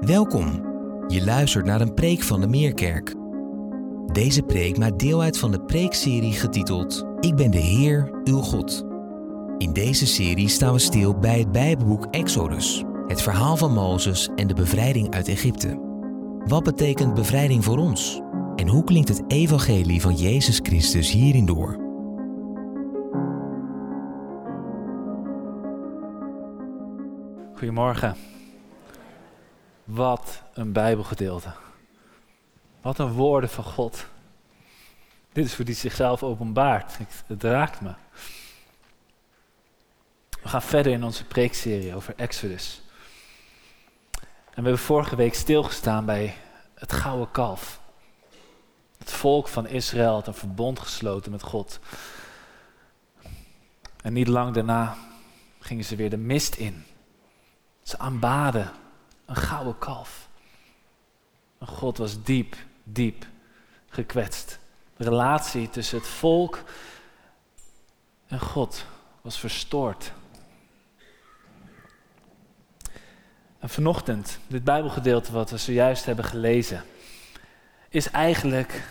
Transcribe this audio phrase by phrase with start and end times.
[0.00, 0.64] Welkom.
[1.08, 3.14] Je luistert naar een preek van de Meerkerk.
[4.12, 8.84] Deze preek maakt deel uit van de preekserie getiteld Ik ben de Heer, uw God.
[9.56, 14.46] In deze serie staan we stil bij het Bijbelboek Exodus, het verhaal van Mozes en
[14.46, 15.80] de bevrijding uit Egypte.
[16.44, 18.20] Wat betekent bevrijding voor ons?
[18.56, 21.76] En hoe klinkt het evangelie van Jezus Christus hierin door?
[27.54, 28.37] Goedemorgen.
[29.88, 31.52] Wat een Bijbelgedeelte.
[32.80, 34.06] Wat een woorden van God.
[35.32, 36.98] Dit is voor die zichzelf openbaart.
[37.26, 37.94] Het raakt me.
[40.42, 42.80] We gaan verder in onze preekserie over Exodus.
[44.20, 46.34] En we hebben vorige week stilgestaan bij
[46.74, 47.80] het gouden kalf.
[48.98, 51.80] Het volk van Israël had een verbond gesloten met God.
[54.02, 54.96] En niet lang daarna
[55.58, 56.84] gingen ze weer de mist in.
[57.82, 58.72] Ze aanbaden
[59.28, 60.28] een gouden kalf.
[61.60, 63.26] God was diep, diep
[63.88, 64.58] gekwetst.
[64.96, 66.62] De relatie tussen het volk
[68.26, 68.84] en God
[69.20, 70.12] was verstoord.
[73.58, 76.84] En vanochtend, dit Bijbelgedeelte wat we zojuist hebben gelezen,
[77.88, 78.82] is eigenlijk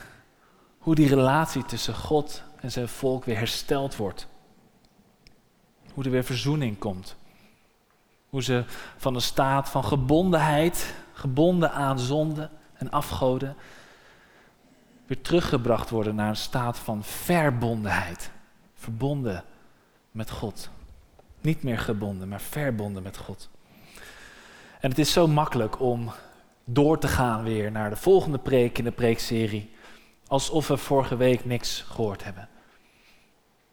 [0.77, 4.27] hoe die relatie tussen God en zijn volk weer hersteld wordt.
[5.93, 7.15] Hoe er weer verzoening komt.
[8.29, 8.63] Hoe ze
[8.97, 13.55] van een staat van gebondenheid, gebonden aan zonde en afgoden,
[15.05, 18.31] weer teruggebracht worden naar een staat van verbondenheid.
[18.75, 19.43] Verbonden
[20.11, 20.69] met God.
[21.41, 23.49] Niet meer gebonden, maar verbonden met God.
[24.79, 26.11] En het is zo makkelijk om
[26.63, 29.75] door te gaan weer naar de volgende preek in de preekserie,
[30.27, 32.49] alsof we vorige week niks gehoord hebben.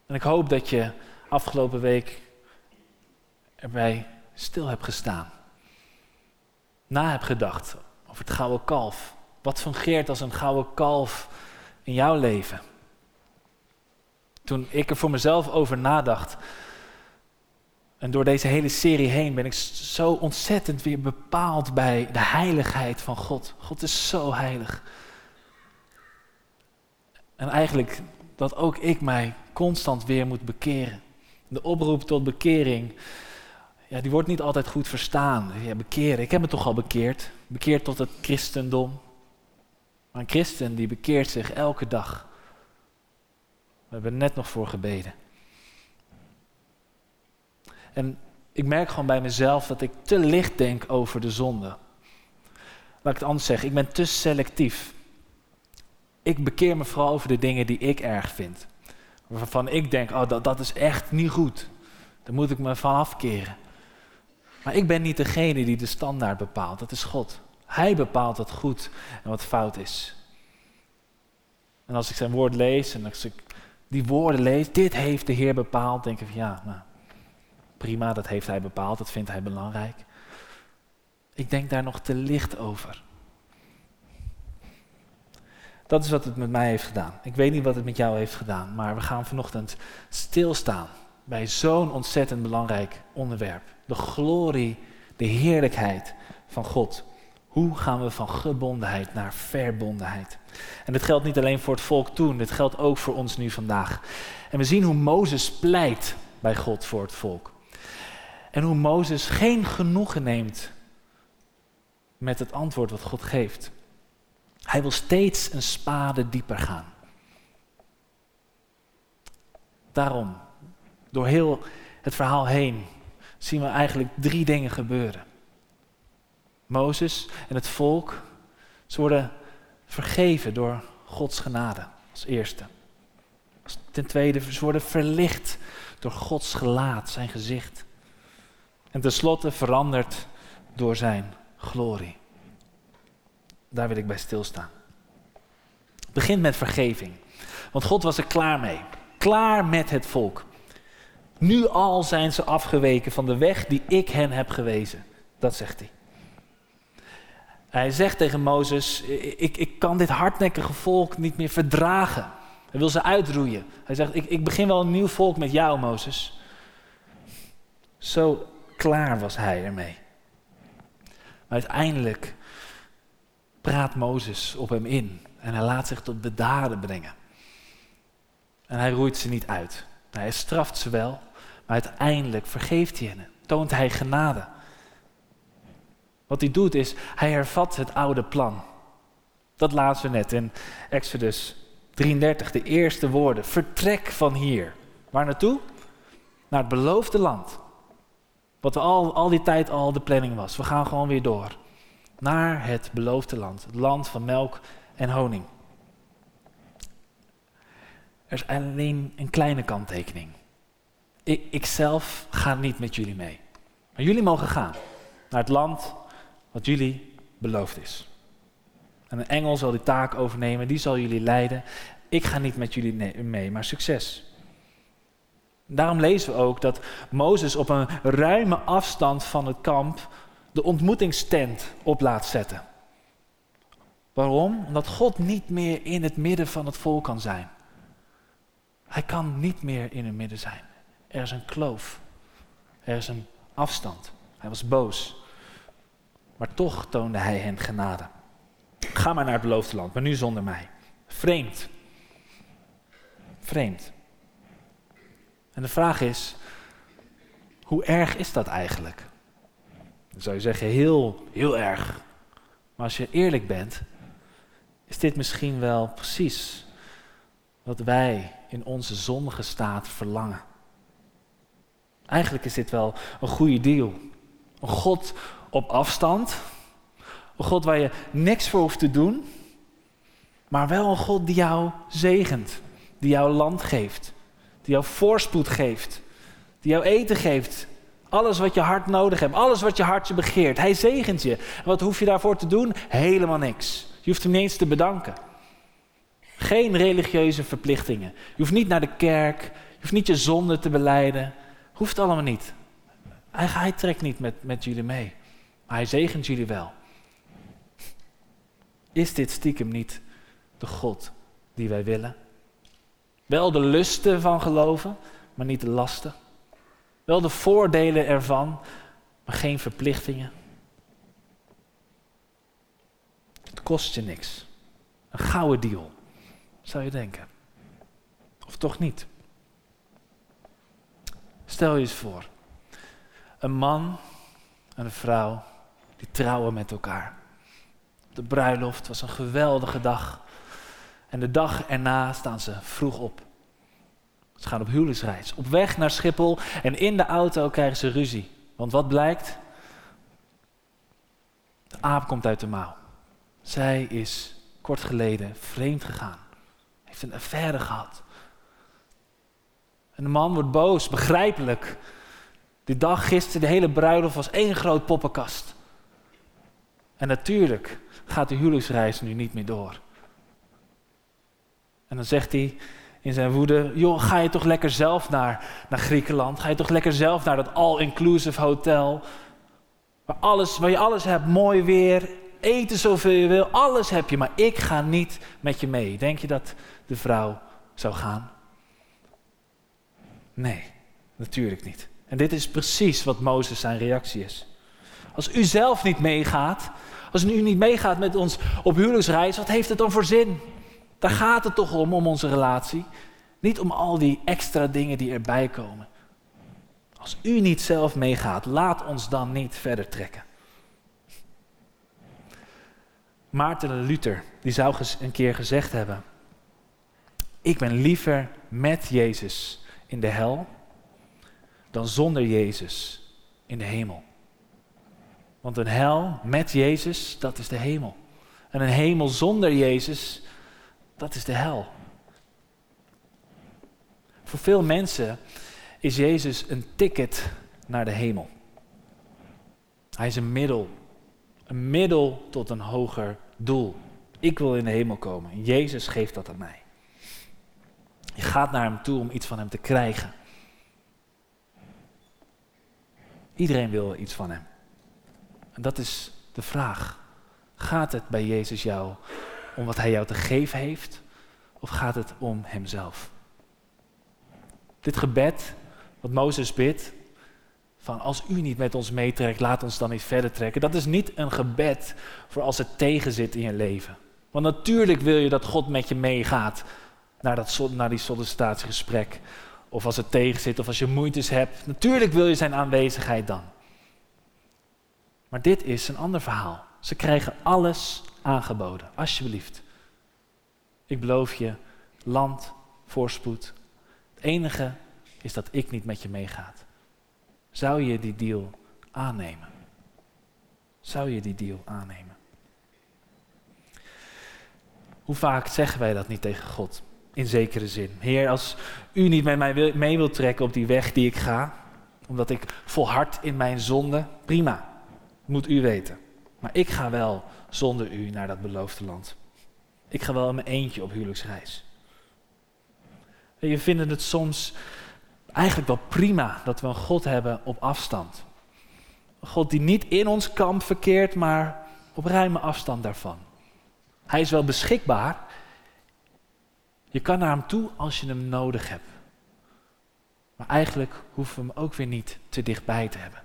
[0.07, 0.91] En ik hoop dat je
[1.29, 2.23] afgelopen week
[3.57, 5.31] erbij stil hebt gestaan.
[6.87, 9.17] Na hebt gedacht over het gouden kalf.
[9.43, 11.29] Wat fungeert als een gouden kalf
[11.83, 12.61] in jouw leven?
[14.45, 16.37] Toen ik er voor mezelf over nadacht,
[18.05, 23.03] en door deze hele serie heen ben ik zo ontzettend weer bepaald bij de heiligheid
[23.03, 23.55] van God.
[23.59, 24.83] God is zo heilig.
[27.37, 28.01] En eigenlijk
[28.37, 31.03] dat ook ik mij constant weer moet bekeren.
[31.49, 32.95] De oproep tot bekering,
[33.95, 35.53] ja, die wordt niet altijd goed verstaan.
[35.63, 35.75] Ja,
[36.17, 37.31] ik heb me toch al bekeerd.
[37.47, 39.01] Bekeerd tot het christendom.
[40.11, 42.27] Maar een christen die bekeert zich elke dag.
[43.89, 45.15] We hebben er net nog voor gebeden.
[47.93, 48.19] En
[48.53, 51.67] ik merk gewoon bij mezelf dat ik te licht denk over de zonde.
[51.67, 54.95] Laat ik het anders zeggen, ik ben te selectief.
[56.23, 58.67] Ik bekeer me vooral over de dingen die ik erg vind.
[59.27, 61.69] Waarvan ik denk, oh dat, dat is echt niet goed.
[62.23, 63.57] Daar moet ik me van afkeren.
[64.65, 67.41] Maar ik ben niet degene die de standaard bepaalt, dat is God.
[67.67, 68.91] Hij bepaalt wat goed
[69.23, 70.17] en wat fout is.
[71.87, 73.43] En als ik zijn woord lees en als ik
[73.89, 76.79] die woorden lees, dit heeft de Heer bepaald, denk ik van ja, nou,
[77.77, 80.05] prima, dat heeft hij bepaald, dat vindt hij belangrijk.
[81.35, 83.03] Ik denk daar nog te licht over.
[85.87, 87.13] Dat is wat het met mij heeft gedaan.
[87.23, 89.77] Ik weet niet wat het met jou heeft gedaan, maar we gaan vanochtend
[90.09, 90.87] stilstaan
[91.25, 93.74] bij zo'n ontzettend belangrijk onderwerp.
[93.85, 94.77] De glorie,
[95.17, 96.15] de heerlijkheid
[96.47, 97.05] van God.
[97.49, 100.39] Hoe gaan we van gebondenheid naar verbondenheid?
[100.85, 103.51] En dit geldt niet alleen voor het volk toen, dit geldt ook voor ons nu
[103.51, 104.01] vandaag.
[104.51, 107.53] En we zien hoe Mozes pleit bij God voor het volk.
[108.51, 110.71] En hoe Mozes geen genoegen neemt
[112.19, 113.71] met het antwoord wat God geeft.
[114.63, 116.85] Hij wil steeds een spade dieper gaan.
[119.93, 120.37] Daarom,
[121.11, 121.63] door heel
[122.03, 122.85] het verhaal heen,
[123.45, 125.25] zien we eigenlijk drie dingen gebeuren.
[126.67, 128.23] Mozes en het volk,
[128.87, 129.33] ze worden
[129.87, 132.65] vergeven door Gods genade als eerste.
[133.91, 135.59] Ten tweede, ze worden verlicht
[135.99, 137.85] door Gods gelaat, zijn gezicht.
[138.91, 140.27] En tenslotte veranderd
[140.75, 142.17] door zijn glorie.
[143.69, 144.71] Daar wil ik bij stilstaan.
[145.99, 147.13] Het begint met vergeving.
[147.73, 148.81] Want God was er klaar mee.
[149.19, 150.45] Klaar met het volk.
[151.39, 155.05] Nu al zijn ze afgeweken van de weg die ik hen heb gewezen.
[155.39, 155.91] Dat zegt hij.
[157.69, 159.03] Hij zegt tegen Mozes:
[159.37, 162.31] ik, ik kan dit hardnekkige volk niet meer verdragen.
[162.71, 163.67] Hij wil ze uitroeien.
[163.85, 166.39] Hij zegt: ik, ik begin wel een nieuw volk met jou, Mozes.
[167.99, 168.47] Zo
[168.77, 169.99] klaar was hij ermee.
[171.49, 172.35] Maar uiteindelijk
[173.61, 177.15] praat Mozes op hem in en hij laat zich tot bedaden brengen.
[178.67, 179.87] En hij roeit ze niet uit.
[180.19, 181.11] Hij straft ze wel,
[181.67, 183.29] maar uiteindelijk vergeeft hij hen.
[183.47, 184.47] Toont hij genade.
[186.27, 188.63] Wat hij doet is, hij hervat het oude plan.
[189.57, 190.53] Dat lazen we net in
[190.91, 191.57] Exodus
[191.95, 193.45] 33, de eerste woorden.
[193.45, 194.75] Vertrek van hier.
[195.11, 195.61] Waar naartoe?
[196.49, 197.59] Naar het beloofde land.
[198.61, 200.57] Wat al, al die tijd al de planning was.
[200.57, 201.57] We gaan gewoon weer door.
[202.19, 203.65] Naar het beloofde land.
[203.65, 204.61] Het land van melk
[204.95, 205.45] en honing.
[208.35, 210.29] Er is alleen een kleine kanttekening.
[211.23, 213.41] Ik, ik zelf ga niet met jullie mee.
[213.95, 214.75] Maar jullie mogen gaan
[215.31, 215.95] naar het land
[216.51, 218.09] wat jullie beloofd is.
[219.09, 221.63] En een engel zal die taak overnemen, die zal jullie leiden.
[222.09, 224.25] Ik ga niet met jullie mee, maar succes.
[225.67, 230.09] Daarom lezen we ook dat Mozes op een ruime afstand van het kamp
[230.53, 232.63] de ontmoetingstent op laat zetten.
[234.13, 234.65] Waarom?
[234.67, 237.49] Omdat God niet meer in het midden van het volk kan zijn.
[238.95, 240.61] Hij kan niet meer in het midden zijn.
[241.07, 242.01] Er is een kloof.
[242.85, 244.13] Er is een afstand.
[244.39, 245.17] Hij was boos.
[246.37, 248.07] Maar toch toonde hij hen genade.
[248.79, 250.69] Ga maar naar het beloofde land, maar nu zonder mij.
[251.07, 251.69] Vreemd.
[253.41, 253.93] Vreemd.
[255.53, 256.37] En de vraag is,
[257.63, 259.03] hoe erg is dat eigenlijk?
[260.09, 262.01] Dan zou je zeggen, heel, heel erg.
[262.75, 263.83] Maar als je eerlijk bent,
[264.85, 266.67] is dit misschien wel precies
[267.65, 270.41] wat wij in onze zondige staat verlangen.
[272.07, 273.93] Eigenlijk is dit wel een goede deal.
[274.61, 275.13] Een God
[275.51, 276.37] op afstand.
[277.37, 279.29] Een God waar je niks voor hoeft te doen.
[280.49, 282.61] Maar wel een God die jou zegent.
[282.99, 284.13] Die jou land geeft.
[284.63, 286.01] Die jou voorspoed geeft.
[286.61, 287.67] Die jou eten geeft.
[288.09, 289.35] Alles wat je hart nodig hebt.
[289.35, 290.59] Alles wat je hartje begeert.
[290.59, 291.37] Hij zegent je.
[291.37, 292.73] En wat hoef je daarvoor te doen?
[292.89, 293.87] Helemaal niks.
[294.01, 295.15] Je hoeft hem niet eens te bedanken.
[296.37, 298.13] Geen religieuze verplichtingen.
[298.15, 299.43] Je hoeft niet naar de kerk.
[299.43, 301.35] Je hoeft niet je zonde te beleiden.
[301.73, 302.55] Hoeft allemaal niet.
[303.31, 305.13] Hij, trekt niet met, met jullie mee.
[305.67, 306.73] Maar hij zegent jullie wel.
[308.93, 310.01] Is dit stiekem niet
[310.59, 311.13] de God
[311.55, 312.17] die wij willen?
[313.27, 314.97] Wel de lusten van geloven,
[315.35, 316.15] maar niet de lasten.
[317.05, 318.59] Wel de voordelen ervan,
[319.25, 320.33] maar geen verplichtingen.
[323.51, 324.47] Het kost je niks.
[325.11, 325.93] Een gouden deal,
[326.65, 327.27] zou je denken.
[328.47, 329.07] Of toch niet?
[331.45, 332.27] Stel je eens voor.
[333.39, 333.97] Een man
[334.77, 335.43] en een vrouw
[335.97, 337.17] die trouwen met elkaar.
[338.13, 340.23] De bruiloft was een geweldige dag.
[341.09, 343.23] En de dag erna staan ze vroeg op.
[344.37, 348.31] Ze gaan op huwelijksreis, op weg naar Schiphol en in de auto krijgen ze ruzie.
[348.57, 349.39] Want wat blijkt?
[351.67, 352.77] De aap komt uit de mouw.
[353.43, 356.24] Zij is kort geleden vreemd gegaan.
[356.95, 358.03] Heeft een affaire gehad.
[359.95, 361.77] En de man wordt boos, begrijpelijk.
[362.65, 365.55] Die dag gisteren, de hele bruiloft was één groot poppenkast.
[366.97, 369.81] En natuurlijk gaat de huwelijksreis nu niet meer door.
[371.89, 372.57] En dan zegt hij
[373.01, 376.41] in zijn woede: Joh, ga je toch lekker zelf naar, naar Griekenland?
[376.41, 379.03] Ga je toch lekker zelf naar dat all-inclusive hotel?
[380.05, 382.09] Waar, alles, waar je alles hebt, mooi weer,
[382.45, 385.99] eten zoveel je wil, alles heb je, maar ik ga niet met je mee.
[385.99, 386.55] Denk je dat
[386.87, 387.41] de vrouw
[387.75, 388.31] zou gaan?
[390.35, 390.65] Nee,
[391.17, 391.89] natuurlijk niet.
[392.07, 394.47] En dit is precies wat Mozes zijn reactie is.
[395.15, 396.71] Als u zelf niet meegaat,
[397.13, 400.39] als u niet meegaat met ons op huwelijksreis, wat heeft het dan voor zin?
[400.99, 402.85] Daar gaat het toch om, om onze relatie.
[403.41, 405.89] Niet om al die extra dingen die erbij komen.
[406.97, 410.25] Als u niet zelf meegaat, laat ons dan niet verder trekken.
[413.35, 416.05] Maarten Luther, die zou een keer gezegd hebben:
[417.41, 420.47] Ik ben liever met Jezus in de hel
[421.71, 423.03] dan zonder Jezus
[423.47, 424.03] in de hemel.
[425.41, 427.97] Want een hel met Jezus, dat is de hemel.
[428.51, 430.23] En een hemel zonder Jezus,
[430.97, 431.67] dat is de hel.
[434.25, 435.19] Voor veel mensen
[435.81, 437.33] is Jezus een ticket
[437.67, 438.29] naar de hemel.
[439.91, 440.69] Hij is een middel.
[441.45, 443.77] Een middel tot een hoger doel.
[444.21, 445.43] Ik wil in de hemel komen.
[445.43, 446.63] Jezus geeft dat aan mij.
[448.15, 450.13] Je gaat naar hem toe om iets van hem te krijgen.
[453.35, 454.47] Iedereen wil iets van hem.
[455.53, 457.03] En dat is de vraag.
[457.55, 458.95] Gaat het bij Jezus jou
[459.57, 461.03] om wat hij jou te geven heeft?
[461.53, 463.11] Of gaat het om hemzelf?
[464.81, 465.55] Dit gebed,
[466.01, 466.93] wat Mozes bidt,
[467.85, 470.61] van als u niet met ons meetrekt, laat ons dan niet verder trekken.
[470.61, 471.95] Dat is niet een gebed
[472.29, 473.97] voor als het tegenzit in je leven.
[474.31, 476.65] Want natuurlijk wil je dat God met je meegaat
[477.21, 479.21] naar, dat, naar die sollicitatiegesprek.
[479.69, 481.67] Of als het tegenzit of als je moeites hebt.
[481.67, 483.43] Natuurlijk wil je zijn aanwezigheid dan.
[485.29, 486.65] Maar dit is een ander verhaal.
[486.81, 489.63] Ze krijgen alles aangeboden, alsjeblieft.
[490.87, 491.55] Ik beloof je
[492.05, 492.53] land,
[492.87, 493.53] voorspoed.
[494.15, 494.73] Het enige
[495.23, 496.64] is dat ik niet met je meegaat.
[497.55, 498.51] Zou je die deal
[498.91, 499.49] aannemen?
[500.81, 502.17] Zou je die deal aannemen?
[505.03, 506.83] Hoe vaak zeggen wij dat niet tegen God?
[507.13, 507.91] In zekere zin.
[507.99, 508.57] Heer, als
[508.93, 511.55] u niet met mij mee wilt trekken op die weg die ik ga,
[512.07, 514.83] omdat ik volhard in mijn zonde, prima.
[515.25, 515.99] Moet u weten.
[516.39, 519.17] Maar ik ga wel zonder u naar dat beloofde land.
[519.89, 521.65] Ik ga wel in mijn eentje op huwelijksreis.
[523.39, 524.53] En je vindt het soms
[525.35, 528.25] eigenlijk wel prima dat we een God hebben op afstand.
[529.21, 533.19] Een God die niet in ons kamp verkeert, maar op ruime afstand daarvan.
[534.07, 535.19] Hij is wel beschikbaar.
[536.85, 538.89] Je kan naar hem toe als je hem nodig hebt.
[540.37, 543.23] Maar eigenlijk hoeven we hem ook weer niet te dichtbij te hebben.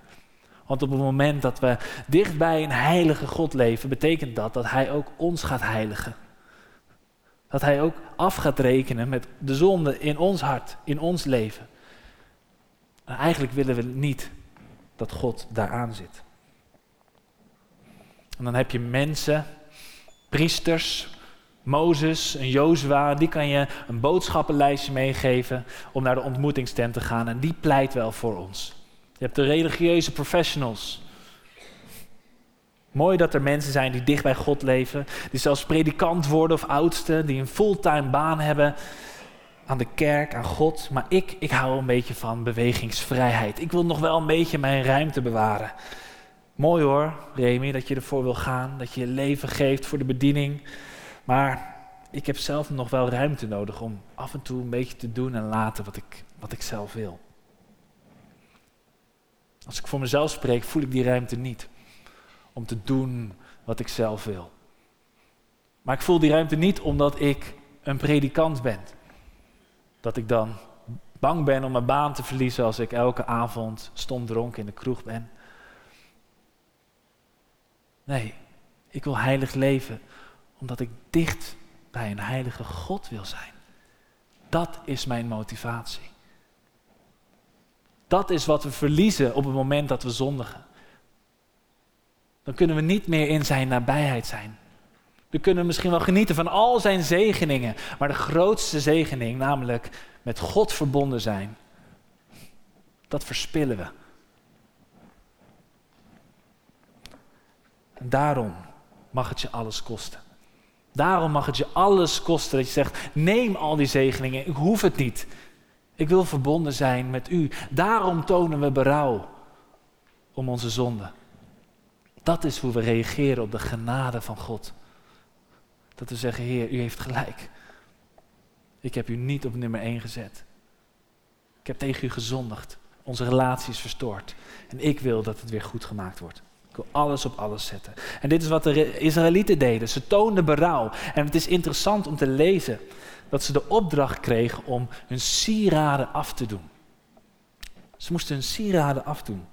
[0.66, 1.76] Want op het moment dat we
[2.06, 6.14] dichtbij een heilige God leven, betekent dat dat Hij ook ons gaat heiligen.
[7.48, 11.68] Dat Hij ook af gaat rekenen met de zonde in ons hart, in ons leven.
[13.10, 14.30] En eigenlijk willen we niet
[14.96, 16.22] dat God daaraan zit.
[18.38, 19.44] En dan heb je mensen,
[20.28, 21.08] priesters,
[21.62, 27.28] Mozes, een Jozua, die kan je een boodschappenlijstje meegeven om naar de ontmoetingstent te gaan.
[27.28, 28.74] En die pleit wel voor ons.
[29.12, 31.02] Je hebt de religieuze professionals.
[32.92, 36.64] Mooi dat er mensen zijn die dicht bij God leven, die zelfs predikant worden of
[36.64, 38.74] oudste, die een fulltime baan hebben
[39.70, 40.90] aan de kerk, aan God.
[40.90, 43.60] Maar ik, ik hou een beetje van bewegingsvrijheid.
[43.60, 45.72] Ik wil nog wel een beetje mijn ruimte bewaren.
[46.54, 50.04] Mooi hoor, Remy, dat je ervoor wil gaan, dat je je leven geeft voor de
[50.04, 50.62] bediening.
[51.24, 51.76] Maar
[52.10, 55.34] ik heb zelf nog wel ruimte nodig om af en toe een beetje te doen
[55.34, 57.20] en laten wat ik, wat ik zelf wil.
[59.66, 61.68] Als ik voor mezelf spreek, voel ik die ruimte niet
[62.52, 63.32] om te doen
[63.64, 64.50] wat ik zelf wil.
[65.82, 68.80] Maar ik voel die ruimte niet omdat ik een predikant ben.
[70.00, 70.56] Dat ik dan
[71.18, 74.72] bang ben om mijn baan te verliezen als ik elke avond stond dronken in de
[74.72, 75.30] kroeg ben.
[78.04, 78.34] Nee,
[78.88, 80.00] ik wil heilig leven
[80.58, 81.56] omdat ik dicht
[81.90, 83.52] bij een heilige God wil zijn.
[84.48, 86.10] Dat is mijn motivatie.
[88.06, 90.64] Dat is wat we verliezen op het moment dat we zondigen.
[92.42, 94.58] Dan kunnen we niet meer in zijn nabijheid zijn.
[95.30, 97.74] Dan kunnen we misschien wel genieten van al zijn zegeningen.
[97.98, 99.88] Maar de grootste zegening, namelijk
[100.22, 101.56] met God verbonden zijn,
[103.08, 103.86] dat verspillen we.
[107.94, 108.54] En daarom
[109.10, 110.20] mag het je alles kosten.
[110.92, 114.80] Daarom mag het je alles kosten dat je zegt: neem al die zegeningen, ik hoef
[114.80, 115.26] het niet.
[115.94, 117.50] Ik wil verbonden zijn met u.
[117.70, 119.28] Daarom tonen we berouw
[120.34, 121.10] om onze zonde.
[122.22, 124.72] Dat is hoe we reageren op de genade van God.
[126.00, 127.50] Dat we zeggen, Heer, u heeft gelijk.
[128.80, 130.44] Ik heb u niet op nummer 1 gezet.
[131.60, 132.78] Ik heb tegen u gezondigd.
[133.02, 134.34] Onze relatie is verstoord.
[134.68, 136.42] En ik wil dat het weer goed gemaakt wordt.
[136.68, 137.94] Ik wil alles op alles zetten.
[138.20, 139.88] En dit is wat de Israëlieten deden.
[139.88, 140.90] Ze toonden berouw.
[141.14, 142.78] En het is interessant om te lezen
[143.28, 146.70] dat ze de opdracht kregen om hun sieraden af te doen.
[147.96, 149.46] Ze moesten hun sieraden afdoen.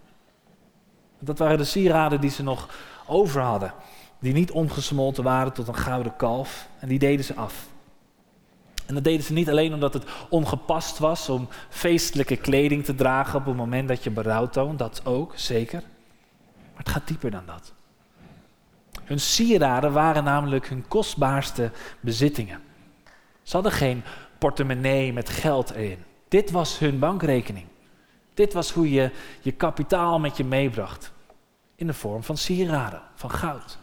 [1.19, 2.75] Dat waren de sieraden die ze nog
[3.05, 3.73] over hadden.
[4.19, 6.67] Die niet omgesmolten waren tot een gouden kalf.
[6.79, 7.67] En die deden ze af.
[8.85, 13.39] En dat deden ze niet alleen omdat het ongepast was om feestelijke kleding te dragen
[13.39, 14.79] op het moment dat je berouw toont.
[14.79, 15.81] Dat ook, zeker.
[16.73, 17.73] Maar het gaat dieper dan dat.
[19.03, 22.61] Hun sieraden waren namelijk hun kostbaarste bezittingen.
[23.43, 24.03] Ze hadden geen
[24.37, 26.03] portemonnee met geld erin.
[26.27, 27.65] Dit was hun bankrekening.
[28.33, 31.11] Dit was hoe je je kapitaal met je meebracht.
[31.75, 33.77] In de vorm van sieraden, van goud.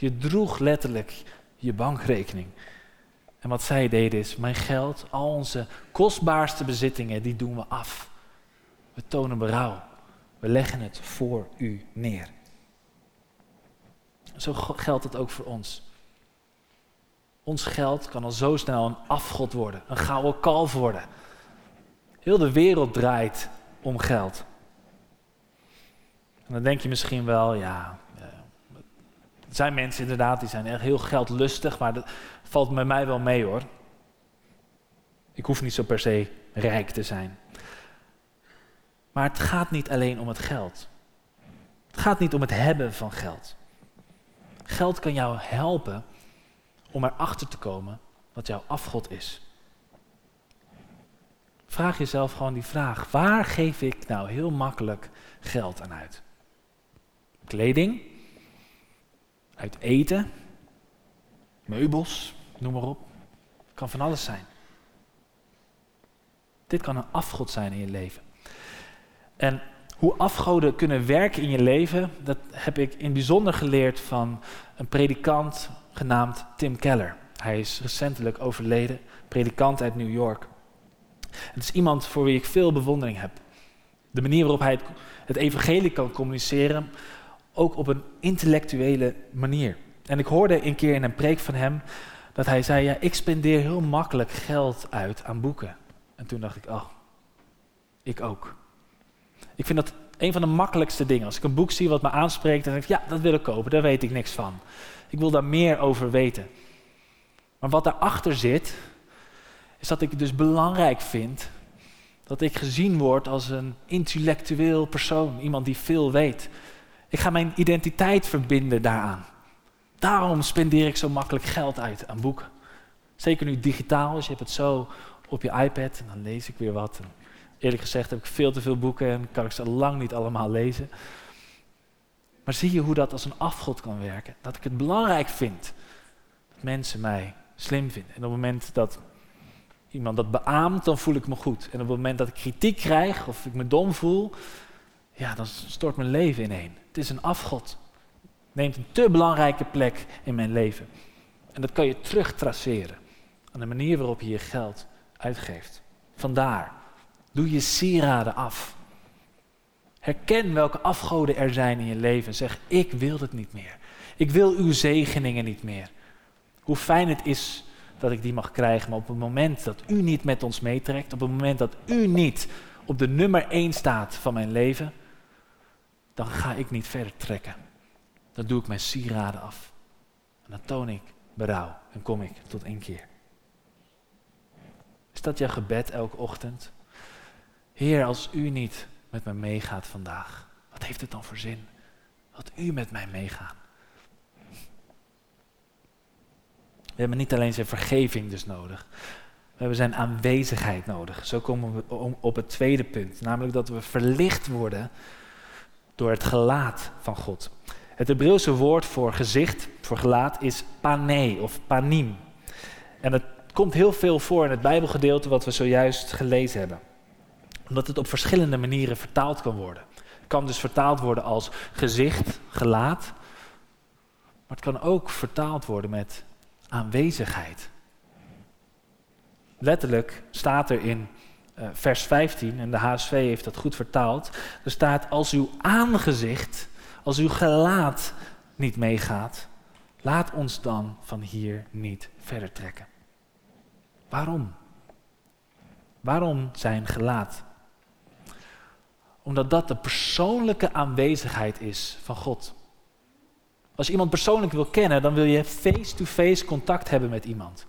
[0.00, 1.22] Je droeg letterlijk
[1.56, 2.46] je bankrekening.
[3.38, 8.10] En wat zij deden is, mijn geld, al onze kostbaarste bezittingen, die doen we af.
[8.94, 9.82] We tonen berouw.
[10.38, 12.28] We leggen het voor u neer.
[14.36, 15.82] Zo geldt het ook voor ons.
[17.42, 21.04] Ons geld kan al zo snel een afgod worden, een gouden kalf worden.
[22.20, 23.48] Heel de wereld draait
[23.82, 24.44] om geld.
[26.46, 27.98] En dan denk je misschien wel, ja,
[29.50, 32.10] er zijn mensen inderdaad die zijn echt heel geldlustig, maar dat
[32.42, 33.62] valt met mij wel mee hoor.
[35.32, 37.38] Ik hoef niet zo per se rijk te zijn.
[39.12, 40.88] Maar het gaat niet alleen om het geld.
[41.90, 43.56] Het gaat niet om het hebben van geld.
[44.64, 46.04] Geld kan jou helpen
[46.90, 48.00] om erachter te komen
[48.32, 49.42] wat jouw afgod is.
[51.66, 56.22] Vraag jezelf gewoon die vraag: waar geef ik nou heel makkelijk geld aan uit?
[57.44, 58.02] Kleding,
[59.60, 60.30] uit eten,
[61.64, 62.98] meubels, noem maar op.
[63.74, 64.44] Kan van alles zijn.
[66.66, 68.22] Dit kan een afgod zijn in je leven.
[69.36, 69.62] En
[69.96, 74.42] hoe afgoden kunnen werken in je leven, dat heb ik in bijzonder geleerd van
[74.76, 77.16] een predikant genaamd Tim Keller.
[77.36, 80.48] Hij is recentelijk overleden, predikant uit New York.
[81.30, 83.30] Het is iemand voor wie ik veel bewondering heb.
[84.10, 84.82] De manier waarop hij het,
[85.24, 86.90] het evangelie kan communiceren,
[87.52, 89.76] ook op een intellectuele manier.
[90.06, 91.82] En ik hoorde een keer in een preek van hem
[92.32, 95.76] dat hij zei: Ja, ik spendeer heel makkelijk geld uit aan boeken.
[96.14, 96.84] En toen dacht ik: Oh,
[98.02, 98.56] ik ook.
[99.54, 101.26] Ik vind dat een van de makkelijkste dingen.
[101.26, 103.42] Als ik een boek zie wat me aanspreekt, dan denk ik: Ja, dat wil ik
[103.42, 104.54] kopen, daar weet ik niks van.
[105.08, 106.46] Ik wil daar meer over weten.
[107.58, 108.74] Maar wat daarachter zit,
[109.78, 111.50] is dat ik het dus belangrijk vind
[112.24, 116.48] dat ik gezien word als een intellectueel persoon, iemand die veel weet.
[117.10, 119.24] Ik ga mijn identiteit verbinden daaraan.
[119.98, 122.46] Daarom spendeer ik zo makkelijk geld uit aan boeken.
[123.16, 124.88] Zeker nu digitaal, dus je hebt het zo
[125.28, 127.00] op je iPad en dan lees ik weer wat.
[127.58, 130.50] Eerlijk gezegd heb ik veel te veel boeken en kan ik ze lang niet allemaal
[130.50, 130.90] lezen.
[132.44, 134.34] Maar zie je hoe dat als een afgod kan werken?
[134.40, 135.72] Dat ik het belangrijk vind
[136.54, 138.10] dat mensen mij slim vinden.
[138.10, 138.98] En op het moment dat
[139.90, 141.64] iemand dat beaamt, dan voel ik me goed.
[141.64, 144.32] En op het moment dat ik kritiek krijg of ik me dom voel,
[145.20, 146.72] ja, dan stort mijn leven ineen.
[146.88, 147.78] Het is een afgod.
[148.52, 150.88] Neemt een te belangrijke plek in mijn leven.
[151.52, 152.96] En dat kan je terugtraceren
[153.52, 154.86] aan de manier waarop je je geld
[155.16, 155.82] uitgeeft.
[156.16, 156.72] Vandaar,
[157.32, 158.76] doe je sieraden af.
[160.00, 162.34] Herken welke afgoden er zijn in je leven.
[162.34, 163.76] Zeg, ik wil het niet meer.
[164.16, 165.90] Ik wil uw zegeningen niet meer.
[166.60, 167.64] Hoe fijn het is
[167.98, 168.90] dat ik die mag krijgen.
[168.90, 172.06] Maar op het moment dat u niet met ons meetrekt, op het moment dat u
[172.06, 172.48] niet
[172.84, 174.92] op de nummer 1 staat van mijn leven,
[176.14, 177.54] dan ga ik niet verder trekken.
[178.32, 179.72] Dan doe ik mijn sieraden af.
[180.44, 181.02] En dan toon ik
[181.34, 183.08] berouw en kom ik tot één keer.
[185.12, 186.72] Is dat jouw gebed elke ochtend?
[187.72, 191.66] Heer, als u niet met me meegaat vandaag, wat heeft het dan voor zin?
[192.36, 193.54] Dat u met mij meegaat.
[196.84, 198.86] We hebben niet alleen zijn vergeving dus nodig.
[199.52, 201.26] We hebben zijn aanwezigheid nodig.
[201.26, 201.82] Zo komen we
[202.20, 204.90] op het tweede punt, namelijk dat we verlicht worden
[206.00, 207.50] door het gelaat van God.
[207.94, 212.16] Het Hebreeuwse woord voor gezicht, voor gelaat, is pane of panim.
[213.00, 216.80] En het komt heel veel voor in het Bijbelgedeelte wat we zojuist gelezen hebben.
[217.68, 219.82] Omdat het op verschillende manieren vertaald kan worden.
[219.96, 223.12] Het kan dus vertaald worden als gezicht, gelaat.
[224.46, 226.24] Maar het kan ook vertaald worden met
[226.68, 227.70] aanwezigheid.
[229.58, 231.08] Letterlijk staat er in
[231.72, 234.30] vers 15, en de HSV heeft dat goed vertaald,
[234.64, 236.68] er staat als uw aangezicht,
[237.02, 238.12] als uw gelaat
[238.56, 239.48] niet meegaat,
[240.00, 242.86] laat ons dan van hier niet verder trekken.
[244.08, 244.54] Waarom?
[246.00, 247.42] Waarom zijn gelaat?
[249.22, 252.54] Omdat dat de persoonlijke aanwezigheid is van God.
[253.74, 257.66] Als je iemand persoonlijk wil kennen, dan wil je face-to-face contact hebben met iemand.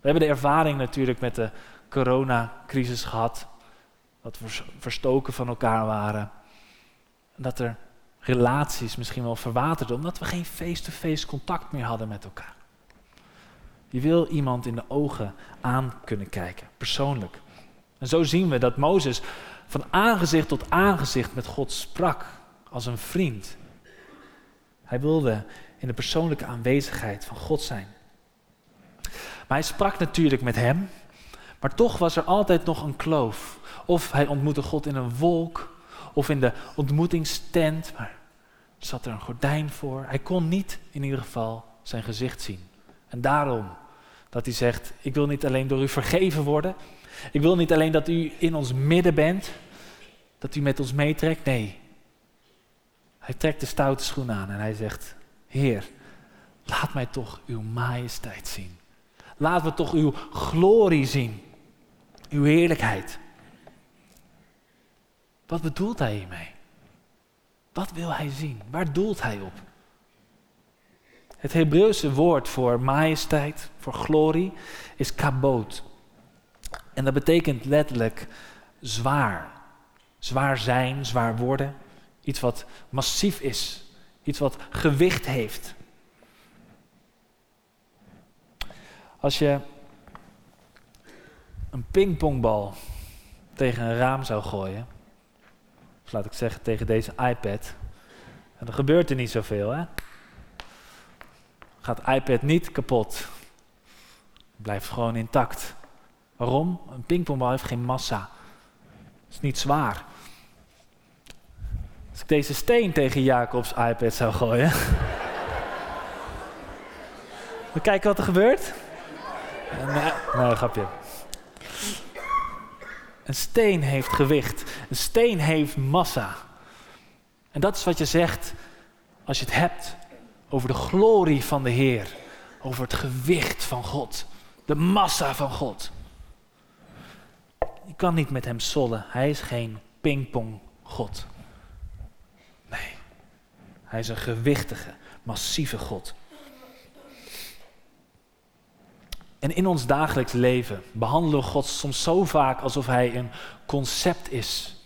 [0.00, 1.50] We hebben de ervaring natuurlijk met de
[1.94, 3.46] coronacrisis gehad.
[4.22, 6.30] Dat we verstoken van elkaar waren.
[7.36, 7.76] Dat er
[8.20, 12.54] relaties misschien wel verwaterden, omdat we geen face-to-face contact meer hadden met elkaar.
[13.88, 17.40] Je wil iemand in de ogen aan kunnen kijken, persoonlijk.
[17.98, 19.22] En zo zien we dat Mozes
[19.66, 22.26] van aangezicht tot aangezicht met God sprak
[22.70, 23.56] als een vriend.
[24.84, 25.44] Hij wilde
[25.78, 27.86] in de persoonlijke aanwezigheid van God zijn.
[29.48, 30.88] Maar hij sprak natuurlijk met hem,
[31.64, 33.58] maar toch was er altijd nog een kloof.
[33.86, 35.76] Of hij ontmoette God in een wolk,
[36.12, 38.16] of in de ontmoetingstent, maar
[38.78, 40.04] zat er een gordijn voor.
[40.08, 42.58] Hij kon niet in ieder geval zijn gezicht zien.
[43.08, 43.66] En daarom
[44.28, 46.74] dat hij zegt, ik wil niet alleen door u vergeven worden,
[47.32, 49.50] ik wil niet alleen dat u in ons midden bent,
[50.38, 51.78] dat u met ons meetrekt, nee,
[53.18, 55.14] hij trekt de stoute schoen aan en hij zegt:
[55.46, 55.84] Heer,
[56.64, 58.78] laat mij toch uw majesteit zien.
[59.36, 61.42] Laat me toch uw glorie zien.
[62.30, 63.18] Uw heerlijkheid.
[65.46, 66.50] Wat bedoelt hij hiermee?
[67.72, 68.60] Wat wil hij zien?
[68.70, 69.52] Waar doelt hij op?
[71.36, 74.52] Het Hebreeuwse woord voor majesteit, voor glorie,
[74.96, 75.82] is kabot.
[76.94, 78.26] En dat betekent letterlijk
[78.80, 79.50] zwaar.
[80.18, 81.76] Zwaar zijn, zwaar worden.
[82.20, 83.84] Iets wat massief is.
[84.22, 85.74] Iets wat gewicht heeft.
[89.20, 89.58] Als je
[91.74, 92.74] een pingpongbal
[93.52, 94.86] tegen een raam zou gooien,
[96.04, 97.74] of laat ik zeggen tegen deze iPad,
[98.58, 99.84] dan gebeurt er niet zoveel, hè?
[101.80, 103.28] gaat iPad niet kapot.
[104.56, 105.74] Blijft gewoon intact.
[106.36, 106.80] Waarom?
[106.90, 108.28] Een pingpongbal heeft geen massa.
[109.30, 110.04] is niet zwaar.
[112.10, 114.70] Als ik deze steen tegen Jacobs iPad zou gooien.
[117.72, 118.72] We kijken wat er gebeurt.
[119.86, 120.86] Nee, nee, grapje.
[123.24, 124.64] Een steen heeft gewicht.
[124.90, 126.36] Een steen heeft massa.
[127.50, 128.54] En dat is wat je zegt
[129.24, 129.96] als je het hebt
[130.48, 132.08] over de glorie van de Heer.
[132.60, 134.26] Over het gewicht van God.
[134.64, 135.90] De massa van God.
[137.86, 139.04] Je kan niet met hem sollen.
[139.08, 141.26] Hij is geen pingpong God.
[142.70, 142.94] Nee.
[143.84, 146.14] Hij is een gewichtige, massieve God.
[149.44, 153.30] En in ons dagelijks leven behandelen we God soms zo vaak alsof Hij een
[153.66, 154.76] concept is.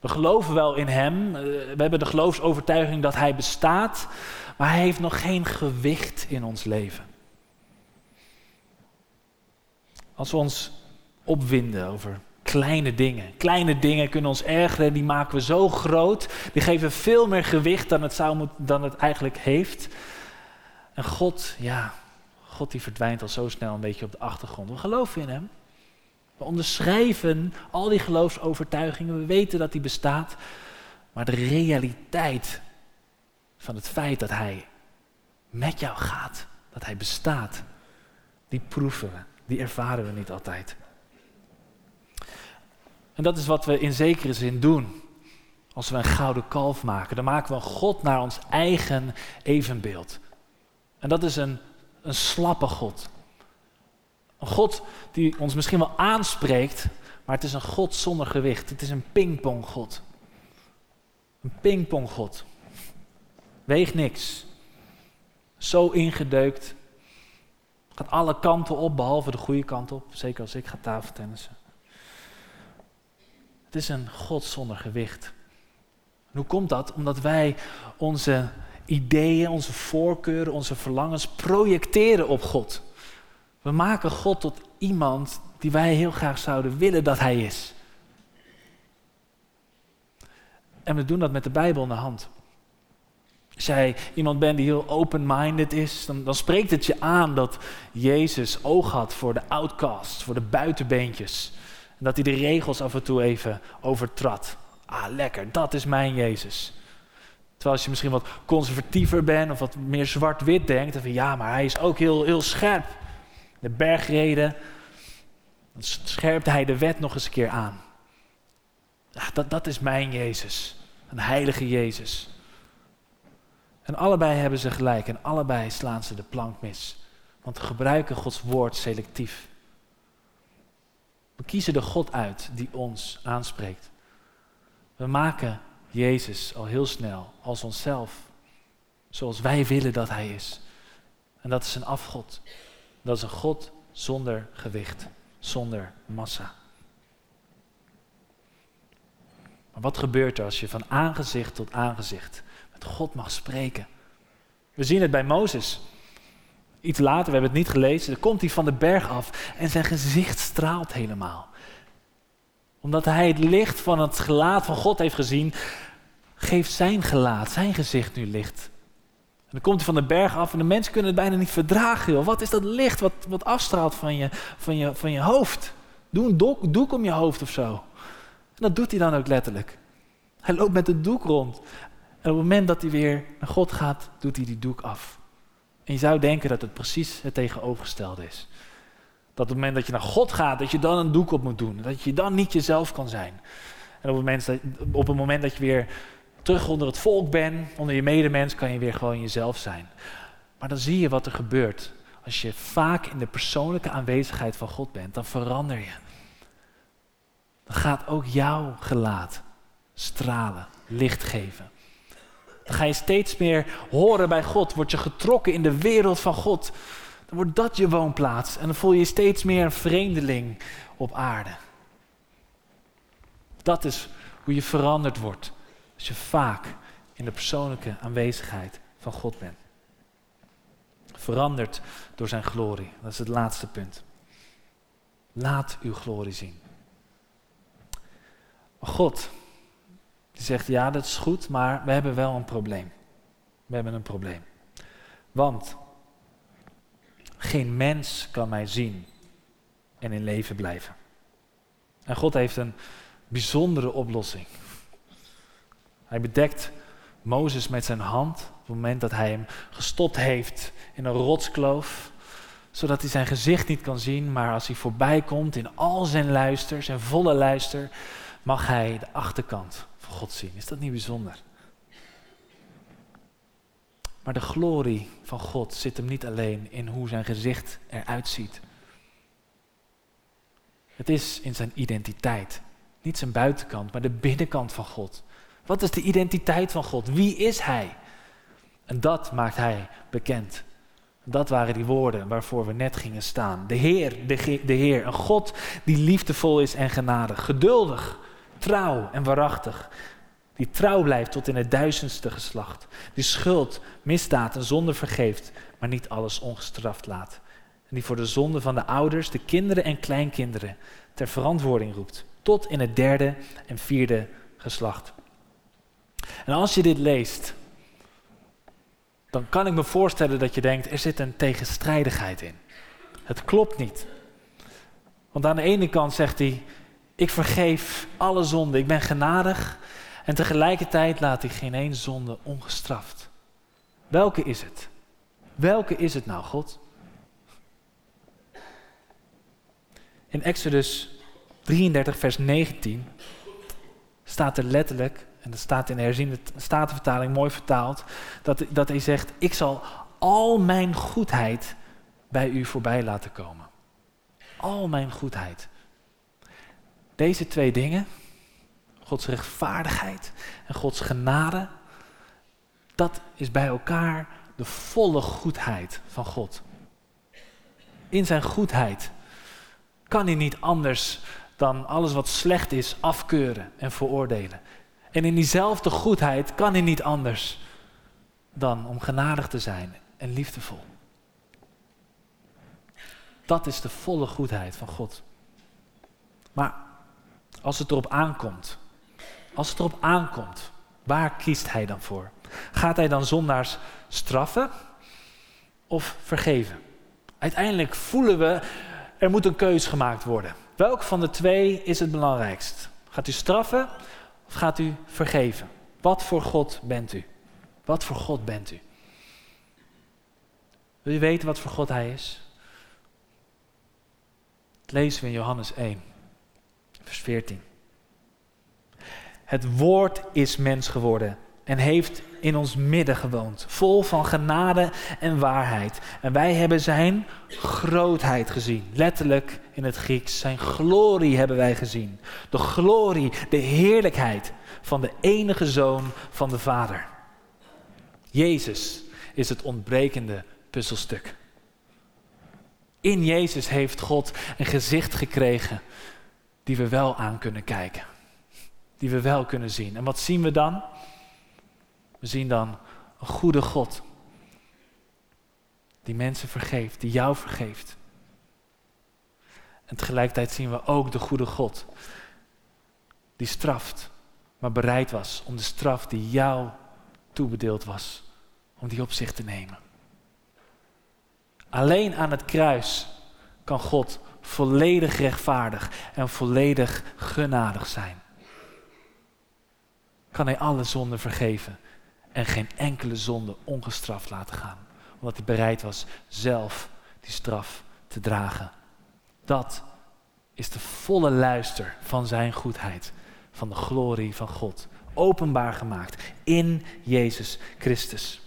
[0.00, 4.08] We geloven wel in Hem, eh, we hebben de geloofsovertuiging dat Hij bestaat,
[4.56, 7.04] maar Hij heeft nog geen gewicht in ons leven.
[10.14, 10.72] Als we ons
[11.24, 13.36] opwinden over kleine dingen.
[13.36, 16.28] Kleine dingen kunnen ons ergeren, die maken we zo groot.
[16.52, 19.88] Die geven veel meer gewicht dan het, zou dan het eigenlijk heeft.
[20.94, 21.92] En God, ja,
[22.60, 24.70] God die verdwijnt al zo snel een beetje op de achtergrond.
[24.70, 25.50] We geloven in Hem.
[26.36, 29.18] We onderschrijven al die geloofsovertuigingen.
[29.18, 30.36] We weten dat die bestaat.
[31.12, 32.60] Maar de realiteit
[33.56, 34.66] van het feit dat Hij
[35.50, 37.62] met jou gaat, dat Hij bestaat,
[38.48, 39.18] die proeven we.
[39.46, 40.76] Die ervaren we niet altijd.
[43.14, 45.02] En dat is wat we in zekere zin doen.
[45.72, 50.18] Als we een gouden kalf maken, dan maken we een God naar ons eigen evenbeeld.
[50.98, 51.58] En dat is een
[52.02, 53.08] een slappe God.
[54.38, 54.82] Een God
[55.12, 56.86] die ons misschien wel aanspreekt,
[57.24, 58.70] maar het is een God zonder gewicht.
[58.70, 60.02] Het is een pingponggod.
[61.42, 62.44] Een pingponggod.
[63.64, 64.46] Weegt niks.
[65.58, 66.74] Zo ingedeukt.
[67.94, 70.04] Gaat alle kanten op, behalve de goede kant op.
[70.10, 71.56] Zeker als ik ga tafeltennissen.
[73.64, 75.32] Het is een God zonder gewicht.
[76.32, 76.92] hoe komt dat?
[76.92, 77.56] Omdat wij
[77.96, 78.48] onze
[78.90, 82.82] ideeën, onze voorkeuren, onze verlangens projecteren op God.
[83.62, 87.74] We maken God tot iemand die wij heel graag zouden willen dat Hij is.
[90.82, 92.28] En we doen dat met de Bijbel in de hand.
[93.54, 97.58] Als jij iemand bent die heel open-minded is, dan, dan spreekt het je aan dat
[97.92, 101.52] Jezus oog had voor de outcasts, voor de buitenbeentjes.
[101.98, 104.56] En dat hij de regels af en toe even overtrad.
[104.86, 106.72] Ah, lekker, dat is mijn Jezus.
[107.60, 111.36] Terwijl als je misschien wat conservatiever bent of wat meer zwart-wit denkt, dan van ja,
[111.36, 112.84] maar hij is ook heel, heel scherp.
[113.58, 114.56] De bergreden,
[115.72, 117.80] dan scherpt hij de wet nog eens een keer aan.
[119.32, 120.76] Dat, dat is mijn Jezus,
[121.08, 122.30] een heilige Jezus.
[123.82, 126.96] En allebei hebben ze gelijk en allebei slaan ze de plank mis.
[127.42, 129.48] Want we gebruiken Gods woord selectief.
[131.36, 133.90] We kiezen de God uit die ons aanspreekt.
[134.96, 138.20] We maken Jezus al heel snel als onszelf.
[139.08, 140.60] Zoals wij willen dat Hij is.
[141.40, 142.40] En dat is een afgod.
[143.02, 145.06] Dat is een God zonder gewicht,
[145.38, 146.54] zonder massa.
[149.72, 153.86] Maar wat gebeurt er als je van aangezicht tot aangezicht met God mag spreken?
[154.74, 155.80] We zien het bij Mozes.
[156.80, 159.70] Iets later, we hebben het niet gelezen, dan komt hij van de berg af en
[159.70, 161.49] zijn gezicht straalt helemaal
[162.80, 165.52] omdat hij het licht van het gelaat van God heeft gezien,
[166.34, 168.70] geeft zijn gelaat, zijn gezicht nu licht.
[169.50, 171.50] En dan komt hij van de berg af en de mensen kunnen het bijna niet
[171.50, 172.12] verdragen.
[172.12, 172.24] Joh.
[172.24, 175.72] Wat is dat licht wat, wat afstraalt van je, van, je, van je hoofd?
[176.10, 177.72] Doe een doek, doek om je hoofd of zo.
[178.54, 179.78] En dat doet hij dan ook letterlijk.
[180.40, 181.56] Hij loopt met een doek rond.
[182.20, 185.18] En op het moment dat hij weer naar God gaat, doet hij die doek af.
[185.84, 188.48] En je zou denken dat het precies het tegenovergestelde is.
[189.34, 191.42] Dat op het moment dat je naar God gaat, dat je dan een doek op
[191.42, 191.80] moet doen.
[191.82, 193.40] Dat je dan niet jezelf kan zijn.
[194.00, 194.58] En op het moment dat,
[194.92, 195.86] op het moment dat je weer
[196.42, 199.88] terug onder het volk bent, onder je medemens, kan je weer gewoon jezelf zijn.
[200.58, 201.92] Maar dan zie je wat er gebeurt.
[202.24, 205.92] Als je vaak in de persoonlijke aanwezigheid van God bent, dan verander je.
[207.64, 209.42] Dan gaat ook jouw gelaat
[209.94, 211.70] stralen, licht geven.
[212.64, 216.34] Dan ga je steeds meer horen bij God, word je getrokken in de wereld van
[216.34, 216.72] God
[217.30, 218.56] dan wordt dat je woonplaats.
[218.56, 220.62] En dan voel je je steeds meer een vreemdeling
[220.96, 221.56] op aarde.
[223.62, 224.08] Dat is
[224.44, 225.52] hoe je veranderd wordt.
[225.94, 226.74] Als je vaak
[227.12, 229.56] in de persoonlijke aanwezigheid van God bent.
[231.12, 231.80] Veranderd
[232.14, 232.92] door zijn glorie.
[233.02, 234.04] Dat is het laatste punt.
[235.32, 236.60] Laat uw glorie zien.
[238.80, 239.30] God,
[240.32, 242.92] die zegt ja, dat is goed, maar we hebben wel een probleem.
[243.66, 244.42] We hebben een probleem.
[245.32, 245.76] Want
[247.42, 249.06] Geen mens kan mij zien
[249.98, 250.94] en in leven blijven.
[252.04, 252.72] En God heeft een
[253.28, 254.46] bijzondere oplossing.
[256.04, 256.70] Hij bedekt
[257.22, 262.12] Mozes met zijn hand op het moment dat hij hem gestopt heeft in een rotskloof,
[262.70, 266.30] zodat hij zijn gezicht niet kan zien, maar als hij voorbij komt in al zijn
[266.30, 267.90] luister, zijn volle luister,
[268.42, 270.52] mag hij de achterkant van God zien.
[270.54, 271.42] Is dat niet bijzonder?
[274.22, 278.60] Maar de glorie van God zit hem niet alleen in hoe zijn gezicht eruit ziet.
[280.96, 282.60] Het is in zijn identiteit.
[283.02, 285.22] Niet zijn buitenkant, maar de binnenkant van God.
[285.66, 287.08] Wat is de identiteit van God?
[287.08, 287.96] Wie is Hij?
[288.84, 290.64] En dat maakt Hij bekend.
[291.24, 293.64] Dat waren die woorden waarvoor we net gingen staan.
[293.66, 295.54] De Heer, de, de Heer, een God
[295.84, 298.18] die liefdevol is en genadig, geduldig,
[298.58, 299.90] trouw en waarachtig.
[300.60, 302.86] Die trouw blijft tot in het duizendste geslacht.
[303.14, 307.40] Die schuld, misdaad en zonde vergeeft, maar niet alles ongestraft laat.
[307.88, 310.76] En die voor de zonde van de ouders, de kinderen en kleinkinderen
[311.14, 312.24] ter verantwoording roept.
[312.42, 313.34] Tot in het derde
[313.66, 315.12] en vierde geslacht.
[316.46, 317.54] En als je dit leest,
[319.30, 322.54] dan kan ik me voorstellen dat je denkt, er zit een tegenstrijdigheid in.
[323.24, 324.06] Het klopt niet.
[325.32, 326.62] Want aan de ene kant zegt hij,
[327.14, 329.78] ik vergeef alle zonden, ik ben genadig.
[330.24, 333.30] En tegelijkertijd laat hij geen één zonde ongestraft.
[334.08, 334.88] Welke is het?
[335.54, 336.78] Welke is het nou, God?
[340.28, 341.10] In Exodus
[341.62, 343.04] 33, vers 19
[344.24, 348.04] staat er letterlijk, en dat staat in de herziende statenvertaling mooi vertaald,
[348.42, 349.82] dat, dat hij zegt, ik zal
[350.18, 351.76] al mijn goedheid
[352.28, 353.68] bij u voorbij laten komen.
[354.56, 355.68] Al mijn goedheid.
[357.14, 358.06] Deze twee dingen,
[359.10, 360.32] Gods rechtvaardigheid
[360.66, 361.68] en Gods genade,
[362.94, 366.62] dat is bij elkaar de volle goedheid van God.
[368.08, 369.10] In zijn goedheid
[370.08, 371.20] kan hij niet anders
[371.56, 374.60] dan alles wat slecht is afkeuren en veroordelen.
[375.10, 377.58] En in diezelfde goedheid kan hij niet anders
[378.52, 380.84] dan om genadig te zijn en liefdevol.
[383.46, 385.22] Dat is de volle goedheid van God.
[386.52, 386.74] Maar
[387.62, 388.78] als het erop aankomt,
[389.54, 390.70] als het erop aankomt,
[391.04, 392.30] waar kiest hij dan voor?
[392.72, 394.70] Gaat hij dan zondaars straffen
[395.86, 396.78] of vergeven?
[397.38, 398.60] Uiteindelijk voelen we,
[399.18, 400.54] er moet een keus gemaakt worden.
[400.76, 402.88] Welk van de twee is het belangrijkst?
[403.10, 403.88] Gaat u straffen
[404.46, 405.68] of gaat u vergeven?
[406.00, 407.24] Wat voor God bent u?
[407.84, 408.80] Wat voor God bent u?
[411.02, 412.40] Wil je weten wat voor God Hij is?
[414.80, 416.02] Dat lezen we in Johannes 1,
[417.02, 417.60] vers 14.
[419.50, 425.38] Het woord is mens geworden en heeft in ons midden gewoond, vol van genade en
[425.38, 426.00] waarheid.
[426.20, 430.38] En wij hebben zijn grootheid gezien, letterlijk in het Grieks.
[430.38, 432.18] Zijn glorie hebben wij gezien.
[432.50, 437.06] De glorie, de heerlijkheid van de enige zoon van de Vader.
[438.30, 439.02] Jezus
[439.34, 441.34] is het ontbrekende puzzelstuk.
[443.00, 445.80] In Jezus heeft God een gezicht gekregen
[446.62, 448.02] die we wel aan kunnen kijken.
[449.00, 449.96] Die we wel kunnen zien.
[449.96, 450.82] En wat zien we dan?
[452.18, 452.78] We zien dan
[453.20, 454.02] een goede God.
[456.02, 457.96] Die mensen vergeeft, die jou vergeeft.
[459.84, 461.86] En tegelijkertijd zien we ook de goede God.
[463.36, 464.10] Die straft,
[464.58, 466.68] maar bereid was om de straf die jou
[467.32, 468.22] toebedeeld was,
[468.78, 469.78] om die op zich te nemen.
[471.68, 473.06] Alleen aan het kruis
[473.64, 478.19] kan God volledig rechtvaardig en volledig genadig zijn.
[480.30, 481.78] Kan hij alle zonden vergeven
[482.32, 484.78] en geen enkele zonde ongestraft laten gaan.
[485.18, 486.88] Omdat hij bereid was zelf
[487.20, 488.70] die straf te dragen.
[489.44, 489.82] Dat
[490.54, 493.12] is de volle luister van zijn goedheid,
[493.52, 494.88] van de glorie van God.
[495.14, 498.40] Openbaar gemaakt in Jezus Christus.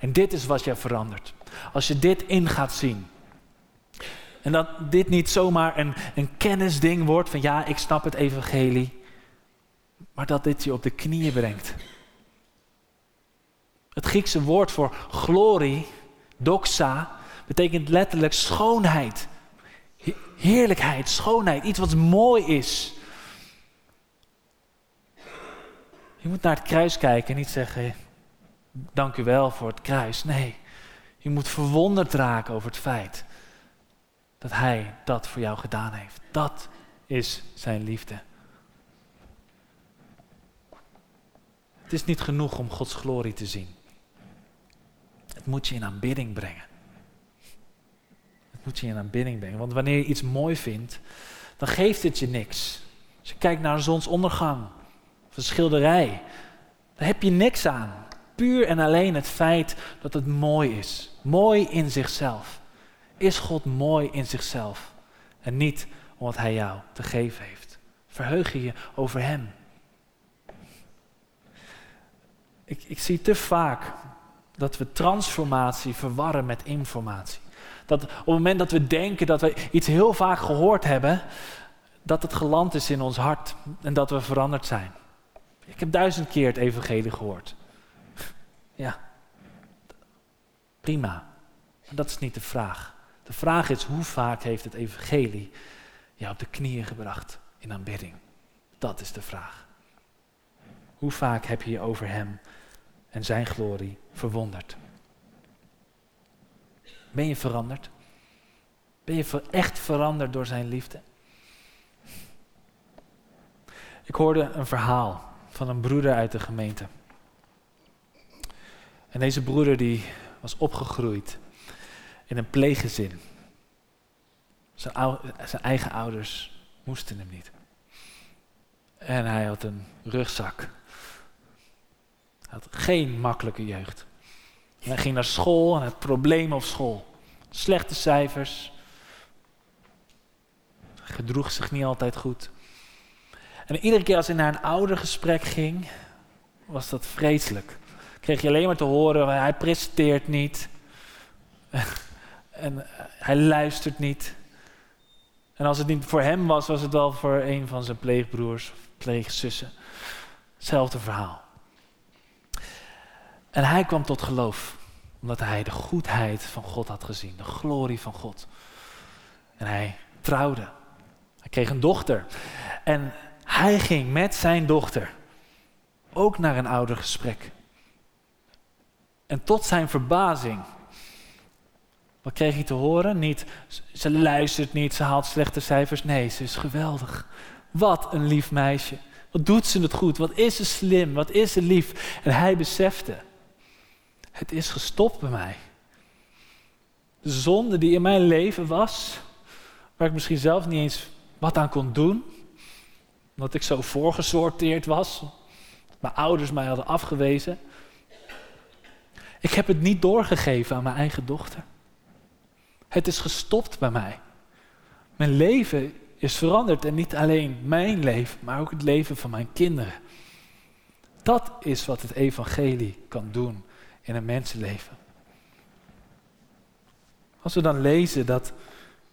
[0.00, 1.34] En dit is wat jij verandert.
[1.72, 3.06] Als je dit in gaat zien.
[4.42, 8.99] En dat dit niet zomaar een, een kennisding wordt van ja, ik snap het evangelie.
[10.12, 11.74] Maar dat dit je op de knieën brengt.
[13.92, 15.86] Het Griekse woord voor glorie,
[16.36, 19.28] doxa, betekent letterlijk schoonheid.
[20.36, 22.94] Heerlijkheid, schoonheid, iets wat mooi is.
[26.16, 27.94] Je moet naar het kruis kijken en niet zeggen,
[28.72, 30.24] dank u wel voor het kruis.
[30.24, 30.56] Nee,
[31.18, 33.24] je moet verwonderd raken over het feit
[34.38, 36.20] dat Hij dat voor jou gedaan heeft.
[36.30, 36.68] Dat
[37.06, 38.20] is Zijn liefde.
[41.90, 43.68] Het is niet genoeg om Gods glorie te zien.
[45.34, 46.64] Het moet je in aanbidding brengen.
[48.62, 49.58] moet je in aanbidding brengen.
[49.58, 51.00] Want wanneer je iets mooi vindt,
[51.56, 52.82] dan geeft het je niks.
[53.20, 54.66] Als je kijkt naar een zonsondergang
[55.28, 56.22] of een schilderij,
[56.94, 58.06] daar heb je niks aan.
[58.34, 61.10] Puur en alleen het feit dat het mooi is.
[61.22, 62.60] Mooi in zichzelf.
[63.16, 64.94] Is God mooi in zichzelf?
[65.40, 67.78] En niet om wat Hij jou te geven heeft.
[68.06, 69.50] Verheug je je over Hem.
[72.70, 73.92] Ik, ik zie te vaak
[74.56, 77.40] dat we transformatie verwarren met informatie.
[77.86, 81.22] Dat op het moment dat we denken dat we iets heel vaak gehoord hebben,
[82.02, 84.92] dat het geland is in ons hart en dat we veranderd zijn.
[85.64, 87.54] Ik heb duizend keer het evangelie gehoord.
[88.74, 88.98] Ja,
[90.80, 91.28] prima.
[91.86, 92.94] Maar dat is niet de vraag.
[93.22, 95.50] De vraag is hoe vaak heeft het evangelie
[96.14, 98.14] jou op de knieën gebracht in aanbidding?
[98.78, 99.66] Dat is de vraag.
[100.94, 102.40] Hoe vaak heb je je over Hem
[103.10, 104.76] en Zijn glorie verwonderd?
[107.10, 107.90] Ben je veranderd?
[109.04, 111.00] Ben je echt veranderd door Zijn liefde?
[114.04, 116.86] Ik hoorde een verhaal van een broeder uit de gemeente.
[119.08, 120.04] En deze broeder die
[120.40, 121.38] was opgegroeid
[122.26, 123.20] in een pleeggezin.
[124.74, 127.50] Zijn, zijn eigen ouders moesten hem niet.
[128.98, 130.68] En hij had een rugzak.
[132.50, 134.06] Hij had geen makkelijke jeugd.
[134.78, 137.06] Hij ging naar school en had problemen op school.
[137.50, 138.72] Slechte cijfers.
[141.02, 142.50] Gedroeg zich niet altijd goed.
[143.66, 145.88] En iedere keer als hij naar een oudergesprek ging,
[146.64, 147.78] was dat vreselijk.
[148.20, 150.68] Kreeg je alleen maar te horen, hij presteert niet.
[152.50, 152.86] en
[153.18, 154.34] hij luistert niet.
[155.54, 158.70] En als het niet voor hem was, was het wel voor een van zijn pleegbroers
[158.70, 159.70] of pleegzussen.
[160.56, 161.39] Hetzelfde verhaal.
[163.50, 164.76] En hij kwam tot geloof,
[165.20, 168.46] omdat hij de goedheid van God had gezien, de glorie van God.
[169.56, 170.68] En hij trouwde.
[171.40, 172.26] Hij kreeg een dochter.
[172.84, 173.12] En
[173.44, 175.14] hij ging met zijn dochter
[176.12, 177.50] ook naar een oudergesprek.
[179.26, 180.60] En tot zijn verbazing,
[182.22, 183.18] wat kreeg hij te horen?
[183.18, 183.44] Niet,
[183.92, 186.04] ze luistert niet, ze haalt slechte cijfers.
[186.04, 187.26] Nee, ze is geweldig.
[187.70, 188.96] Wat een lief meisje.
[189.30, 190.18] Wat doet ze het goed?
[190.18, 191.14] Wat is ze slim?
[191.14, 192.18] Wat is ze lief?
[192.24, 193.16] En hij besefte,
[194.30, 195.56] het is gestopt bij mij.
[197.20, 199.20] De zonde die in mijn leven was,
[199.96, 202.24] waar ik misschien zelf niet eens wat aan kon doen,
[203.36, 205.22] omdat ik zo voorgesorteerd was,
[206.00, 207.58] mijn ouders mij hadden afgewezen.
[209.40, 211.64] Ik heb het niet doorgegeven aan mijn eigen dochter.
[212.88, 214.20] Het is gestopt bij mij.
[215.16, 219.48] Mijn leven is veranderd en niet alleen mijn leven, maar ook het leven van mijn
[219.52, 219.92] kinderen.
[221.22, 223.64] Dat is wat het evangelie kan doen
[224.00, 224.96] in een mensenleven.
[227.42, 228.52] Als we dan lezen dat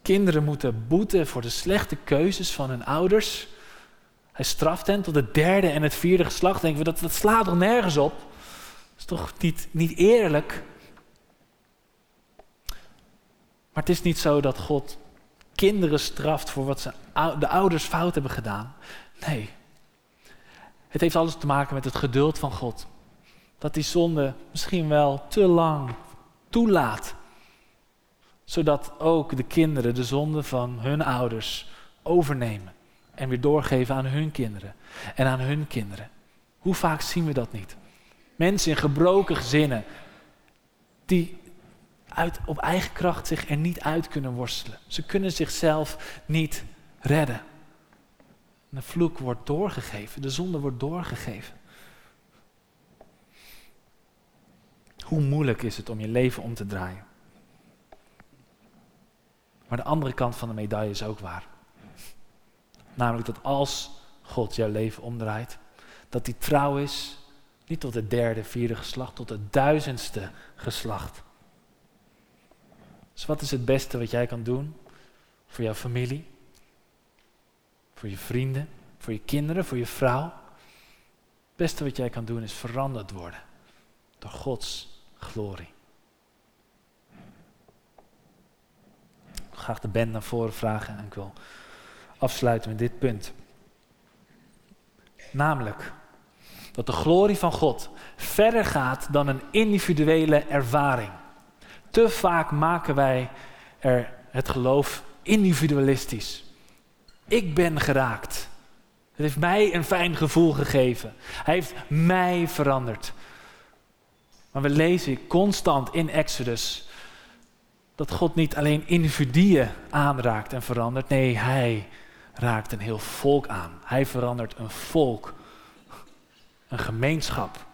[0.01, 3.47] kinderen moeten boeten voor de slechte keuzes van hun ouders,
[4.31, 6.61] hij straft hen tot het derde en het vierde geslacht.
[6.61, 8.17] Denken we, dat, dat slaat toch nergens op?
[8.17, 10.63] Dat is toch niet, niet eerlijk?
[13.73, 14.97] Maar het is niet zo dat God
[15.55, 16.91] kinderen straft voor wat ze,
[17.39, 18.75] de ouders fout hebben gedaan.
[19.25, 19.49] Nee.
[20.87, 22.87] Het heeft alles te maken met het geduld van God.
[23.57, 25.89] Dat die zonde misschien wel te lang
[26.49, 27.15] toelaat.
[28.43, 31.69] Zodat ook de kinderen de zonde van hun ouders
[32.03, 32.73] overnemen
[33.15, 34.75] en weer doorgeven aan hun kinderen
[35.15, 36.09] en aan hun kinderen.
[36.57, 37.75] Hoe vaak zien we dat niet?
[38.35, 39.83] Mensen in gebroken gezinnen
[41.05, 41.37] die
[42.07, 44.79] uit, op eigen kracht zich er niet uit kunnen worstelen.
[44.87, 46.63] Ze kunnen zichzelf niet
[46.99, 47.41] redden.
[48.69, 51.56] De vloek wordt doorgegeven, de zonde wordt doorgegeven.
[55.07, 57.05] Hoe moeilijk is het om je leven om te draaien?
[59.67, 61.47] Maar de andere kant van de medaille is ook waar.
[62.93, 63.91] Namelijk dat als
[64.21, 65.57] God jouw leven omdraait,
[66.09, 67.17] dat hij trouw is,
[67.67, 71.23] niet tot het derde, vierde geslacht, tot het duizendste geslacht.
[73.13, 74.75] Dus wat is het beste wat jij kan doen
[75.47, 76.27] voor jouw familie,
[77.93, 80.23] voor je vrienden, voor je kinderen, voor je vrouw?
[80.23, 83.41] Het beste wat jij kan doen is veranderd worden
[84.19, 85.73] door Gods glorie.
[89.35, 91.33] Ik graag de band naar voren vragen en ik wil
[92.17, 93.33] afsluiten met dit punt.
[95.31, 95.91] Namelijk
[96.71, 101.11] dat de glorie van God verder gaat dan een individuele ervaring.
[101.89, 103.29] Te vaak maken wij
[103.79, 106.43] er het geloof individualistisch.
[107.27, 108.49] Ik ben geraakt.
[109.11, 111.13] Het heeft mij een fijn gevoel gegeven.
[111.43, 113.13] Hij heeft mij veranderd.
[114.57, 116.87] Maar we lezen constant in Exodus
[117.95, 121.09] dat God niet alleen individuen aanraakt en verandert.
[121.09, 121.87] Nee, hij
[122.33, 123.79] raakt een heel volk aan.
[123.83, 125.33] Hij verandert een volk,
[126.67, 127.65] een gemeenschap.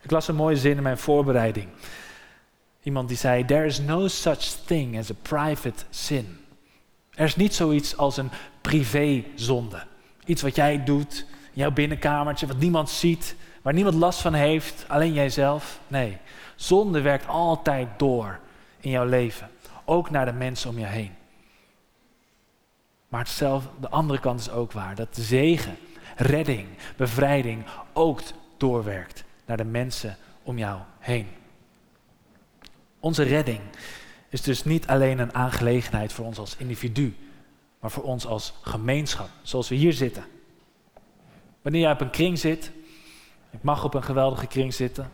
[0.00, 1.68] Ik las een mooie zin in mijn voorbereiding.
[2.82, 6.44] Iemand die zei: There is no such thing as a private sin.
[7.10, 8.30] Er is niet zoiets als een
[8.60, 9.86] privézonde.
[10.24, 14.84] Iets wat jij doet in jouw binnenkamertje, wat niemand ziet, waar niemand last van heeft,
[14.88, 15.80] alleen jijzelf.
[15.86, 16.18] Nee,
[16.56, 18.40] zonde werkt altijd door
[18.80, 19.50] in jouw leven,
[19.84, 21.14] ook naar de mensen om je heen.
[23.08, 23.36] Maar
[23.80, 25.76] de andere kant is ook waar, dat zegen,
[26.16, 28.20] redding, bevrijding ook
[28.56, 31.28] doorwerkt naar de mensen om jou heen.
[33.00, 33.60] Onze redding
[34.28, 37.16] is dus niet alleen een aangelegenheid voor ons als individu,
[37.80, 40.24] maar voor ons als gemeenschap, zoals we hier zitten.
[41.62, 42.70] Wanneer jij op een kring zit,
[43.50, 45.10] ik mag op een geweldige kring zitten,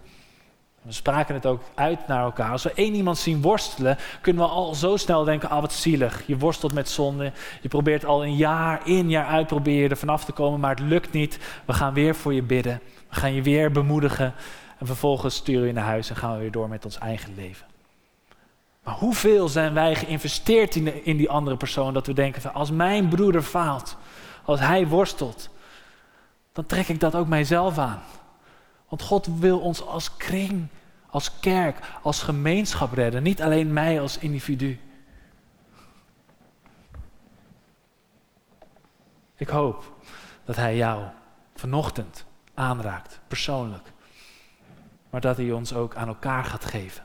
[0.86, 2.50] we spraken het ook uit naar elkaar.
[2.50, 6.22] Als we één iemand zien worstelen, kunnen we al zo snel denken: ah, wat zielig.
[6.26, 7.32] Je worstelt met zonde.
[7.60, 10.80] Je probeert al een jaar in, jaar uit proberen er vanaf te komen, maar het
[10.80, 11.38] lukt niet.
[11.64, 12.80] We gaan weer voor je bidden.
[13.08, 14.34] We gaan je weer bemoedigen.
[14.78, 17.34] En vervolgens sturen we je naar huis en gaan we weer door met ons eigen
[17.34, 17.66] leven.
[18.82, 22.70] Maar hoeveel zijn wij geïnvesteerd in, in die andere persoon dat we denken: van, als
[22.70, 23.96] mijn broeder faalt,
[24.44, 25.48] als hij worstelt,
[26.52, 28.02] dan trek ik dat ook mijzelf aan.
[28.88, 30.68] Want God wil ons als kring,
[31.06, 33.22] als kerk, als gemeenschap redden.
[33.22, 34.80] Niet alleen mij als individu.
[39.36, 39.92] Ik hoop
[40.44, 41.04] dat Hij jou
[41.54, 42.24] vanochtend
[42.54, 43.92] aanraakt, persoonlijk.
[45.10, 47.04] Maar dat Hij ons ook aan elkaar gaat geven.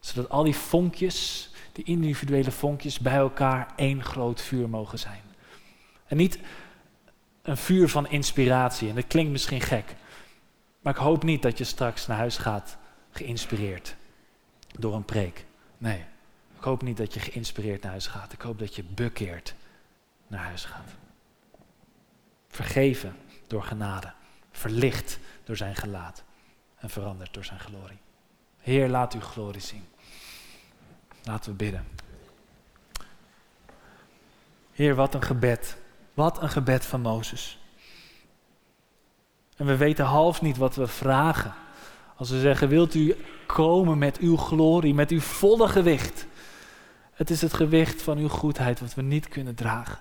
[0.00, 5.22] Zodat al die vonkjes, die individuele vonkjes, bij elkaar één groot vuur mogen zijn.
[6.06, 6.38] En niet
[7.42, 8.88] een vuur van inspiratie.
[8.88, 9.94] En dat klinkt misschien gek.
[10.84, 12.76] Maar ik hoop niet dat je straks naar huis gaat
[13.10, 13.96] geïnspireerd
[14.78, 15.46] door een preek.
[15.78, 16.04] Nee,
[16.56, 18.32] ik hoop niet dat je geïnspireerd naar huis gaat.
[18.32, 19.54] Ik hoop dat je bekeerd
[20.26, 20.90] naar huis gaat.
[22.48, 23.16] Vergeven
[23.46, 24.12] door genade,
[24.50, 26.22] verlicht door zijn gelaat
[26.76, 27.98] en veranderd door zijn glorie.
[28.58, 29.86] Heer, laat uw glorie zien.
[31.22, 31.86] Laten we bidden.
[34.72, 35.76] Heer, wat een gebed.
[36.14, 37.58] Wat een gebed van Mozes.
[39.56, 41.54] En we weten half niet wat we vragen.
[42.16, 46.26] Als we zeggen, wilt u komen met uw glorie, met uw volle gewicht.
[47.12, 49.98] Het is het gewicht van uw goedheid wat we niet kunnen dragen.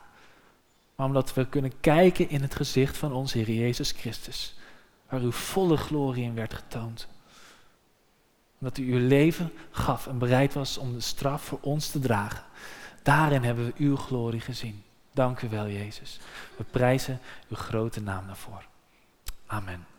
[0.96, 4.56] Maar omdat we kunnen kijken in het gezicht van onze Heer Jezus Christus.
[5.10, 7.08] Waar uw volle glorie in werd getoond.
[8.60, 12.44] Omdat u uw leven gaf en bereid was om de straf voor ons te dragen.
[13.04, 14.84] Daarin hebben we uw glorie gezien.
[15.12, 16.20] Dank u wel, Jezus.
[16.58, 18.72] We prijzen uw grote naam daarvoor.
[19.54, 19.93] Amen.